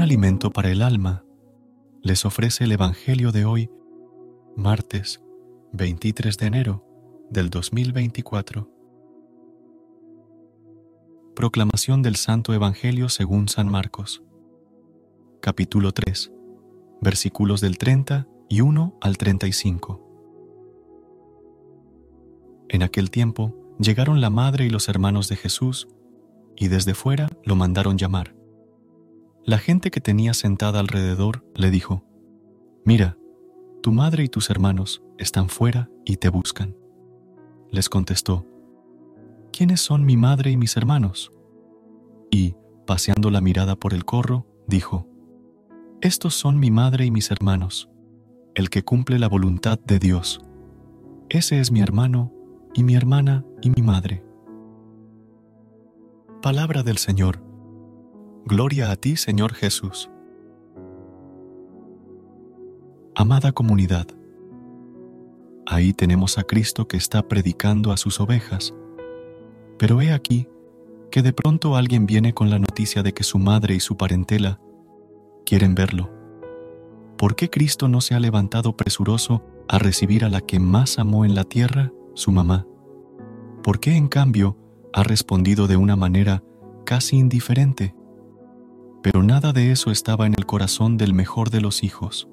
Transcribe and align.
Un 0.00 0.04
alimento 0.04 0.50
para 0.50 0.70
el 0.70 0.80
alma 0.80 1.26
les 2.02 2.24
ofrece 2.24 2.64
el 2.64 2.72
Evangelio 2.72 3.32
de 3.32 3.44
hoy, 3.44 3.70
martes 4.56 5.22
23 5.74 6.38
de 6.38 6.46
enero 6.46 6.86
del 7.28 7.50
2024. 7.50 8.66
Proclamación 11.36 12.00
del 12.00 12.16
Santo 12.16 12.54
Evangelio 12.54 13.10
según 13.10 13.48
San 13.50 13.70
Marcos. 13.70 14.22
Capítulo 15.42 15.92
3, 15.92 16.32
versículos 17.02 17.60
del 17.60 17.76
30 17.76 18.26
y 18.48 18.62
1 18.62 18.96
al 19.02 19.18
35. 19.18 20.00
En 22.70 22.82
aquel 22.82 23.10
tiempo 23.10 23.54
llegaron 23.78 24.22
la 24.22 24.30
madre 24.30 24.64
y 24.64 24.70
los 24.70 24.88
hermanos 24.88 25.28
de 25.28 25.36
Jesús, 25.36 25.88
y 26.56 26.68
desde 26.68 26.94
fuera 26.94 27.28
lo 27.44 27.54
mandaron 27.54 27.98
llamar. 27.98 28.39
La 29.44 29.58
gente 29.58 29.90
que 29.90 30.00
tenía 30.00 30.34
sentada 30.34 30.80
alrededor 30.80 31.44
le 31.54 31.70
dijo, 31.70 32.04
Mira, 32.84 33.16
tu 33.82 33.92
madre 33.92 34.24
y 34.24 34.28
tus 34.28 34.50
hermanos 34.50 35.02
están 35.18 35.48
fuera 35.48 35.90
y 36.04 36.16
te 36.16 36.28
buscan. 36.28 36.76
Les 37.70 37.88
contestó, 37.88 38.46
¿quiénes 39.50 39.80
son 39.80 40.04
mi 40.04 40.16
madre 40.16 40.50
y 40.50 40.56
mis 40.56 40.76
hermanos? 40.76 41.32
Y, 42.30 42.54
paseando 42.86 43.30
la 43.30 43.40
mirada 43.40 43.76
por 43.76 43.94
el 43.94 44.04
corro, 44.04 44.46
dijo, 44.66 45.08
Estos 46.02 46.34
son 46.34 46.58
mi 46.58 46.70
madre 46.70 47.06
y 47.06 47.10
mis 47.10 47.30
hermanos, 47.30 47.88
el 48.54 48.68
que 48.68 48.84
cumple 48.84 49.18
la 49.18 49.28
voluntad 49.28 49.78
de 49.78 49.98
Dios. 49.98 50.42
Ese 51.30 51.60
es 51.60 51.72
mi 51.72 51.80
hermano 51.80 52.32
y 52.74 52.82
mi 52.82 52.94
hermana 52.94 53.44
y 53.62 53.70
mi 53.70 53.80
madre. 53.80 54.22
Palabra 56.42 56.82
del 56.82 56.98
Señor 56.98 57.49
Gloria 58.46 58.90
a 58.90 58.96
ti, 58.96 59.16
Señor 59.16 59.52
Jesús. 59.52 60.10
Amada 63.14 63.52
comunidad, 63.52 64.06
ahí 65.66 65.92
tenemos 65.92 66.38
a 66.38 66.44
Cristo 66.44 66.88
que 66.88 66.96
está 66.96 67.28
predicando 67.28 67.92
a 67.92 67.98
sus 67.98 68.18
ovejas, 68.18 68.74
pero 69.78 70.00
he 70.00 70.12
aquí 70.12 70.48
que 71.10 71.22
de 71.22 71.34
pronto 71.34 71.76
alguien 71.76 72.06
viene 72.06 72.32
con 72.32 72.48
la 72.48 72.58
noticia 72.58 73.02
de 73.02 73.12
que 73.12 73.24
su 73.24 73.38
madre 73.38 73.74
y 73.74 73.80
su 73.80 73.96
parentela 73.96 74.58
quieren 75.44 75.74
verlo. 75.74 76.10
¿Por 77.18 77.36
qué 77.36 77.50
Cristo 77.50 77.88
no 77.88 78.00
se 78.00 78.14
ha 78.14 78.20
levantado 78.20 78.74
presuroso 78.74 79.44
a 79.68 79.78
recibir 79.78 80.24
a 80.24 80.30
la 80.30 80.40
que 80.40 80.58
más 80.58 80.98
amó 80.98 81.26
en 81.26 81.34
la 81.34 81.44
tierra, 81.44 81.92
su 82.14 82.32
mamá? 82.32 82.66
¿Por 83.62 83.80
qué 83.80 83.96
en 83.96 84.08
cambio 84.08 84.56
ha 84.94 85.02
respondido 85.02 85.66
de 85.66 85.76
una 85.76 85.94
manera 85.94 86.42
casi 86.86 87.18
indiferente? 87.18 87.94
Pero 89.02 89.22
nada 89.22 89.52
de 89.52 89.72
eso 89.72 89.90
estaba 89.90 90.26
en 90.26 90.34
el 90.36 90.46
corazón 90.46 90.96
del 90.96 91.14
mejor 91.14 91.50
de 91.50 91.60
los 91.60 91.82
hijos. 91.82 92.28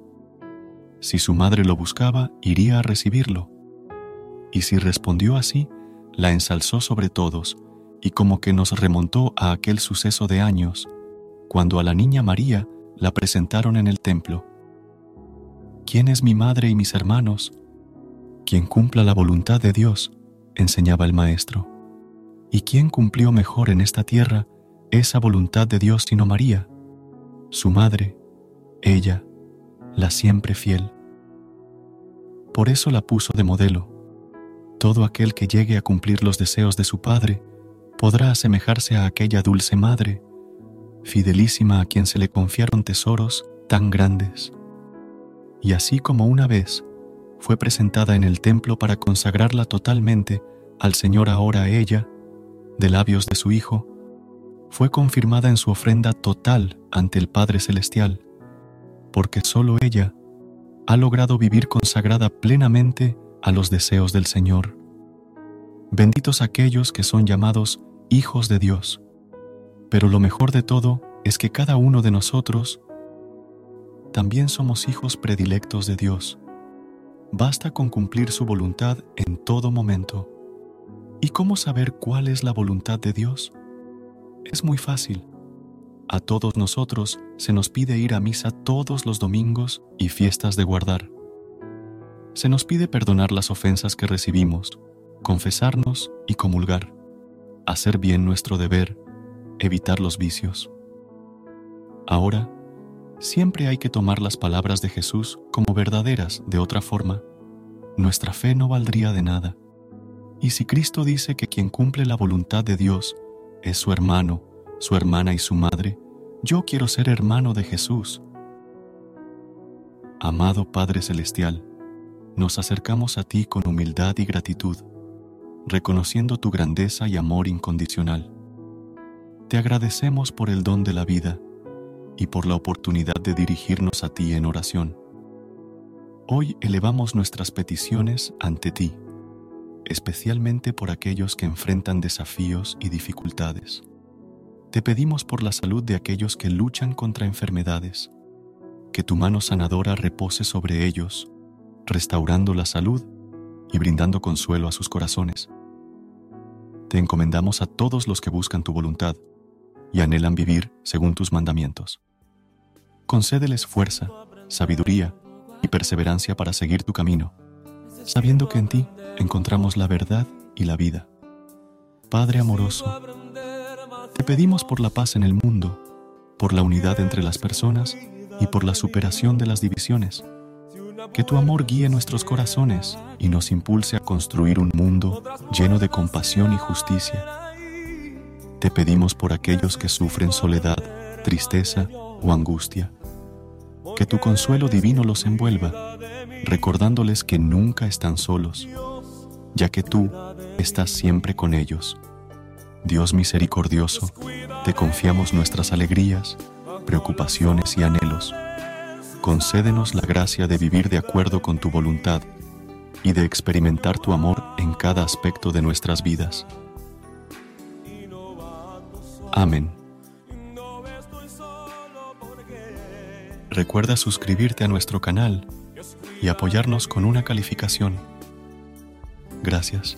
Si 0.99 1.19
su 1.19 1.33
madre 1.33 1.63
lo 1.63 1.75
buscaba, 1.75 2.31
iría 2.41 2.79
a 2.79 2.81
recibirlo. 2.81 3.49
Y 4.51 4.63
si 4.63 4.77
respondió 4.77 5.37
así, 5.37 5.67
la 6.13 6.31
ensalzó 6.31 6.81
sobre 6.81 7.09
todos, 7.09 7.57
y 8.01 8.11
como 8.11 8.41
que 8.41 8.53
nos 8.53 8.79
remontó 8.79 9.33
a 9.37 9.51
aquel 9.51 9.79
suceso 9.79 10.27
de 10.27 10.41
años, 10.41 10.87
cuando 11.47 11.79
a 11.79 11.83
la 11.83 11.93
niña 11.93 12.23
María 12.23 12.67
la 12.97 13.13
presentaron 13.13 13.77
en 13.77 13.87
el 13.87 13.99
templo. 13.99 14.45
¿Quién 15.85 16.07
es 16.07 16.23
mi 16.23 16.35
madre 16.35 16.69
y 16.69 16.75
mis 16.75 16.93
hermanos? 16.93 17.53
Quien 18.45 18.65
cumpla 18.65 19.03
la 19.03 19.13
voluntad 19.13 19.61
de 19.61 19.71
Dios, 19.71 20.11
enseñaba 20.55 21.05
el 21.05 21.13
maestro. 21.13 21.67
¿Y 22.51 22.61
quién 22.61 22.89
cumplió 22.89 23.31
mejor 23.31 23.69
en 23.69 23.81
esta 23.81 24.03
tierra 24.03 24.47
esa 24.91 25.19
voluntad 25.19 25.67
de 25.67 25.79
Dios 25.79 26.05
sino 26.07 26.25
María, 26.25 26.67
su 27.49 27.69
madre, 27.69 28.17
ella, 28.81 29.23
la 29.95 30.09
siempre 30.11 30.53
fiel. 30.53 30.91
Por 32.53 32.69
eso 32.69 32.91
la 32.91 33.01
puso 33.01 33.33
de 33.35 33.43
modelo. 33.43 33.89
Todo 34.79 35.03
aquel 35.03 35.33
que 35.33 35.47
llegue 35.47 35.77
a 35.77 35.81
cumplir 35.81 36.23
los 36.23 36.37
deseos 36.37 36.77
de 36.77 36.83
su 36.83 37.01
Padre 37.01 37.41
podrá 37.97 38.31
asemejarse 38.31 38.95
a 38.95 39.05
aquella 39.05 39.41
dulce 39.41 39.75
madre, 39.75 40.21
fidelísima 41.03 41.81
a 41.81 41.85
quien 41.85 42.05
se 42.05 42.19
le 42.19 42.29
confiaron 42.29 42.83
tesoros 42.83 43.45
tan 43.67 43.89
grandes. 43.89 44.53
Y 45.61 45.73
así 45.73 45.99
como 45.99 46.27
una 46.27 46.47
vez 46.47 46.83
fue 47.39 47.57
presentada 47.57 48.15
en 48.15 48.23
el 48.23 48.39
templo 48.39 48.77
para 48.77 48.95
consagrarla 48.95 49.65
totalmente 49.65 50.41
al 50.79 50.93
Señor 50.93 51.29
ahora 51.29 51.67
ella, 51.67 52.07
de 52.77 52.89
labios 52.89 53.25
de 53.25 53.35
su 53.35 53.51
Hijo, 53.51 53.87
fue 54.69 54.89
confirmada 54.89 55.49
en 55.49 55.57
su 55.57 55.71
ofrenda 55.71 56.13
total 56.13 56.79
ante 56.91 57.19
el 57.19 57.29
Padre 57.29 57.59
Celestial, 57.59 58.21
porque 59.11 59.41
sólo 59.43 59.77
ella 59.81 60.13
ha 60.87 60.97
logrado 60.97 61.37
vivir 61.37 61.67
consagrada 61.67 62.29
plenamente 62.29 63.17
a 63.41 63.51
los 63.51 63.69
deseos 63.69 64.13
del 64.13 64.25
Señor. 64.25 64.77
Benditos 65.91 66.41
aquellos 66.41 66.91
que 66.91 67.03
son 67.03 67.25
llamados 67.25 67.81
hijos 68.09 68.49
de 68.49 68.59
Dios. 68.59 69.01
Pero 69.89 70.09
lo 70.09 70.19
mejor 70.19 70.51
de 70.51 70.63
todo 70.63 71.01
es 71.23 71.37
que 71.37 71.49
cada 71.49 71.77
uno 71.77 72.01
de 72.01 72.11
nosotros 72.11 72.81
también 74.11 74.49
somos 74.49 74.87
hijos 74.87 75.17
predilectos 75.17 75.85
de 75.85 75.95
Dios. 75.95 76.39
Basta 77.31 77.71
con 77.71 77.89
cumplir 77.89 78.31
su 78.31 78.45
voluntad 78.45 78.99
en 79.15 79.37
todo 79.37 79.71
momento. 79.71 80.29
¿Y 81.21 81.29
cómo 81.29 81.55
saber 81.55 81.93
cuál 81.93 82.27
es 82.27 82.43
la 82.43 82.53
voluntad 82.53 82.99
de 82.99 83.13
Dios? 83.13 83.51
Es 84.51 84.63
muy 84.63 84.77
fácil. 84.77 85.25
A 86.07 86.21
todos 86.21 86.55
nosotros 86.55 87.19
se 87.35 87.51
nos 87.51 87.69
pide 87.69 87.97
ir 87.97 88.13
a 88.13 88.21
misa 88.21 88.51
todos 88.51 89.05
los 89.05 89.19
domingos 89.19 89.83
y 89.97 90.07
fiestas 90.07 90.55
de 90.55 90.63
guardar. 90.63 91.11
Se 92.33 92.47
nos 92.47 92.63
pide 92.63 92.87
perdonar 92.87 93.33
las 93.33 93.51
ofensas 93.51 93.97
que 93.97 94.07
recibimos, 94.07 94.79
confesarnos 95.21 96.11
y 96.27 96.35
comulgar, 96.35 96.93
hacer 97.65 97.97
bien 97.97 98.23
nuestro 98.23 98.57
deber, 98.57 98.97
evitar 99.59 99.99
los 99.99 100.17
vicios. 100.17 100.71
Ahora, 102.07 102.49
siempre 103.19 103.67
hay 103.67 103.77
que 103.77 103.89
tomar 103.89 104.21
las 104.21 104.37
palabras 104.37 104.81
de 104.81 104.87
Jesús 104.87 105.39
como 105.51 105.73
verdaderas, 105.73 106.41
de 106.47 106.59
otra 106.59 106.81
forma, 106.81 107.21
nuestra 107.97 108.31
fe 108.31 108.55
no 108.55 108.69
valdría 108.69 109.11
de 109.11 109.23
nada. 109.23 109.57
Y 110.39 110.51
si 110.51 110.63
Cristo 110.63 111.03
dice 111.03 111.35
que 111.35 111.47
quien 111.47 111.69
cumple 111.69 112.05
la 112.05 112.15
voluntad 112.15 112.63
de 112.63 112.77
Dios 112.77 113.15
es 113.63 113.77
su 113.77 113.91
hermano, 113.91 114.46
su 114.79 114.95
hermana 114.95 115.33
y 115.33 115.39
su 115.39 115.55
madre, 115.55 115.97
yo 116.43 116.63
quiero 116.63 116.87
ser 116.87 117.09
hermano 117.09 117.53
de 117.53 117.63
Jesús. 117.63 118.21
Amado 120.19 120.71
Padre 120.71 121.01
Celestial, 121.01 121.63
nos 122.35 122.59
acercamos 122.59 123.17
a 123.17 123.23
ti 123.23 123.45
con 123.45 123.67
humildad 123.67 124.15
y 124.17 124.25
gratitud, 124.25 124.77
reconociendo 125.65 126.37
tu 126.37 126.51
grandeza 126.51 127.07
y 127.07 127.17
amor 127.17 127.47
incondicional. 127.47 128.31
Te 129.47 129.57
agradecemos 129.57 130.31
por 130.31 130.49
el 130.49 130.63
don 130.63 130.83
de 130.83 130.93
la 130.93 131.05
vida 131.05 131.39
y 132.15 132.27
por 132.27 132.45
la 132.45 132.55
oportunidad 132.55 133.15
de 133.15 133.33
dirigirnos 133.33 134.03
a 134.03 134.09
ti 134.09 134.33
en 134.33 134.45
oración. 134.45 134.95
Hoy 136.27 136.55
elevamos 136.61 137.15
nuestras 137.15 137.51
peticiones 137.51 138.33
ante 138.39 138.71
ti, 138.71 138.93
especialmente 139.85 140.73
por 140.73 140.91
aquellos 140.91 141.35
que 141.35 141.45
enfrentan 141.45 142.01
desafíos 142.01 142.77
y 142.79 142.89
dificultades. 142.89 143.83
Te 144.77 144.83
pedimos 144.83 145.23
por 145.23 145.41
la 145.41 145.51
salud 145.51 145.81
de 145.81 145.95
aquellos 145.95 146.37
que 146.37 146.51
luchan 146.51 146.93
contra 146.93 147.25
enfermedades, 147.25 148.11
que 148.93 149.01
tu 149.01 149.15
mano 149.15 149.41
sanadora 149.41 149.95
repose 149.95 150.43
sobre 150.43 150.85
ellos, 150.85 151.31
restaurando 151.87 152.53
la 152.53 152.67
salud 152.67 153.03
y 153.73 153.79
brindando 153.79 154.21
consuelo 154.21 154.67
a 154.67 154.71
sus 154.71 154.87
corazones. 154.87 155.49
Te 156.89 156.99
encomendamos 156.99 157.63
a 157.63 157.65
todos 157.65 158.07
los 158.07 158.21
que 158.21 158.29
buscan 158.29 158.61
tu 158.61 158.71
voluntad 158.71 159.15
y 159.91 160.01
anhelan 160.01 160.35
vivir 160.35 160.71
según 160.83 161.15
tus 161.15 161.31
mandamientos. 161.33 161.99
Concédeles 163.07 163.65
fuerza, 163.65 164.11
sabiduría 164.47 165.15
y 165.63 165.69
perseverancia 165.69 166.37
para 166.37 166.53
seguir 166.53 166.83
tu 166.83 166.93
camino, 166.93 167.33
sabiendo 168.03 168.47
que 168.47 168.59
en 168.59 168.67
ti 168.67 168.87
encontramos 169.17 169.75
la 169.75 169.87
verdad 169.87 170.27
y 170.55 170.65
la 170.65 170.77
vida. 170.77 171.07
Padre 172.11 172.37
amoroso, 172.37 173.01
te 174.17 174.23
pedimos 174.23 174.63
por 174.63 174.79
la 174.79 174.89
paz 174.89 175.15
en 175.15 175.21
el 175.21 175.35
mundo, 175.35 175.79
por 176.39 176.51
la 176.51 176.63
unidad 176.63 176.99
entre 176.99 177.21
las 177.21 177.37
personas 177.37 177.95
y 178.39 178.47
por 178.47 178.63
la 178.63 178.73
superación 178.73 179.37
de 179.37 179.45
las 179.45 179.61
divisiones. 179.61 180.23
Que 181.13 181.23
tu 181.23 181.37
amor 181.37 181.67
guíe 181.67 181.87
nuestros 181.87 182.23
corazones 182.23 182.97
y 183.19 183.29
nos 183.29 183.51
impulse 183.51 183.95
a 183.95 183.99
construir 183.99 184.57
un 184.57 184.71
mundo 184.73 185.21
lleno 185.55 185.77
de 185.77 185.89
compasión 185.89 186.51
y 186.51 186.57
justicia. 186.57 187.23
Te 188.59 188.71
pedimos 188.71 189.13
por 189.13 189.33
aquellos 189.33 189.77
que 189.77 189.87
sufren 189.87 190.31
soledad, 190.31 190.77
tristeza 191.23 191.87
o 191.93 192.33
angustia. 192.33 192.91
Que 193.95 194.07
tu 194.07 194.17
consuelo 194.17 194.67
divino 194.67 195.03
los 195.03 195.27
envuelva, 195.27 195.95
recordándoles 196.43 197.23
que 197.23 197.37
nunca 197.37 197.85
están 197.85 198.17
solos, 198.17 198.67
ya 199.53 199.69
que 199.69 199.83
tú 199.83 200.09
estás 200.57 200.89
siempre 200.89 201.35
con 201.35 201.53
ellos. 201.53 201.99
Dios 202.83 203.13
misericordioso, 203.13 204.11
te 204.63 204.73
confiamos 204.73 205.33
nuestras 205.33 205.71
alegrías, 205.71 206.37
preocupaciones 206.85 207.77
y 207.77 207.83
anhelos. 207.83 208.33
Concédenos 209.21 209.93
la 209.93 210.01
gracia 210.01 210.47
de 210.47 210.57
vivir 210.57 210.89
de 210.89 210.97
acuerdo 210.97 211.41
con 211.41 211.57
tu 211.57 211.69
voluntad 211.69 212.21
y 213.03 213.13
de 213.13 213.25
experimentar 213.25 213.99
tu 213.99 214.13
amor 214.13 214.43
en 214.57 214.73
cada 214.73 215.03
aspecto 215.03 215.51
de 215.51 215.61
nuestras 215.61 216.01
vidas. 216.03 216.45
Amén. 219.31 219.69
Recuerda 223.49 223.97
suscribirte 223.97 224.63
a 224.63 224.67
nuestro 224.67 225.01
canal 225.01 225.47
y 226.21 226.27
apoyarnos 226.27 226.87
con 226.87 227.05
una 227.05 227.23
calificación. 227.23 227.95
Gracias. 229.43 229.97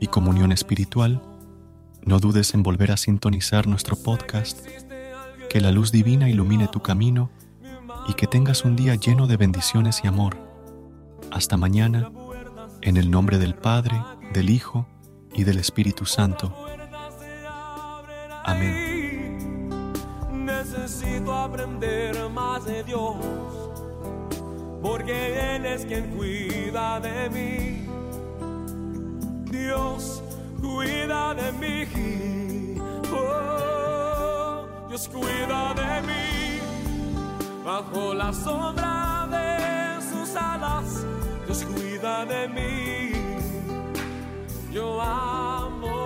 y 0.00 0.08
comunión 0.08 0.52
espiritual, 0.52 1.22
no 2.04 2.18
dudes 2.18 2.54
en 2.54 2.62
volver 2.62 2.92
a 2.92 2.96
sintonizar 2.96 3.66
nuestro 3.66 3.96
podcast. 3.96 4.66
Que 5.48 5.60
la 5.60 5.72
luz 5.72 5.92
divina 5.92 6.28
ilumine 6.28 6.68
tu 6.68 6.80
camino 6.80 7.30
y 8.08 8.14
que 8.14 8.26
tengas 8.26 8.64
un 8.64 8.76
día 8.76 8.94
lleno 8.94 9.26
de 9.26 9.36
bendiciones 9.36 10.00
y 10.04 10.06
amor. 10.06 10.36
Hasta 11.30 11.56
mañana, 11.56 12.10
en 12.82 12.96
el 12.96 13.10
nombre 13.10 13.38
del 13.38 13.54
Padre, 13.54 14.00
del 14.32 14.50
Hijo 14.50 14.86
y 15.34 15.44
del 15.44 15.58
Espíritu 15.58 16.06
Santo. 16.06 16.54
Amén. 18.44 19.72
Necesito 20.32 21.34
aprender 21.34 22.30
más 22.30 22.64
de 22.64 22.84
Dios, 22.84 23.16
porque 24.80 25.56
Él 25.56 25.66
es 25.66 25.84
quien 25.84 26.16
cuida 26.16 27.00
de 27.00 27.30
mí. 27.30 27.85
Dios 29.96 30.22
cuida 30.60 31.34
de 31.34 31.52
mí. 31.52 32.78
Oh, 33.10 34.66
Dios 34.88 35.08
cuida 35.08 35.72
de 35.72 36.02
mí. 36.02 36.60
Bajo 37.64 38.12
la 38.12 38.30
sombra 38.32 39.26
de 39.30 40.02
sus 40.02 40.36
alas, 40.36 41.02
Dios 41.46 41.64
cuida 41.64 42.26
de 42.26 42.48
mí. 42.48 43.12
Yo 44.70 45.00
amo 45.00 46.05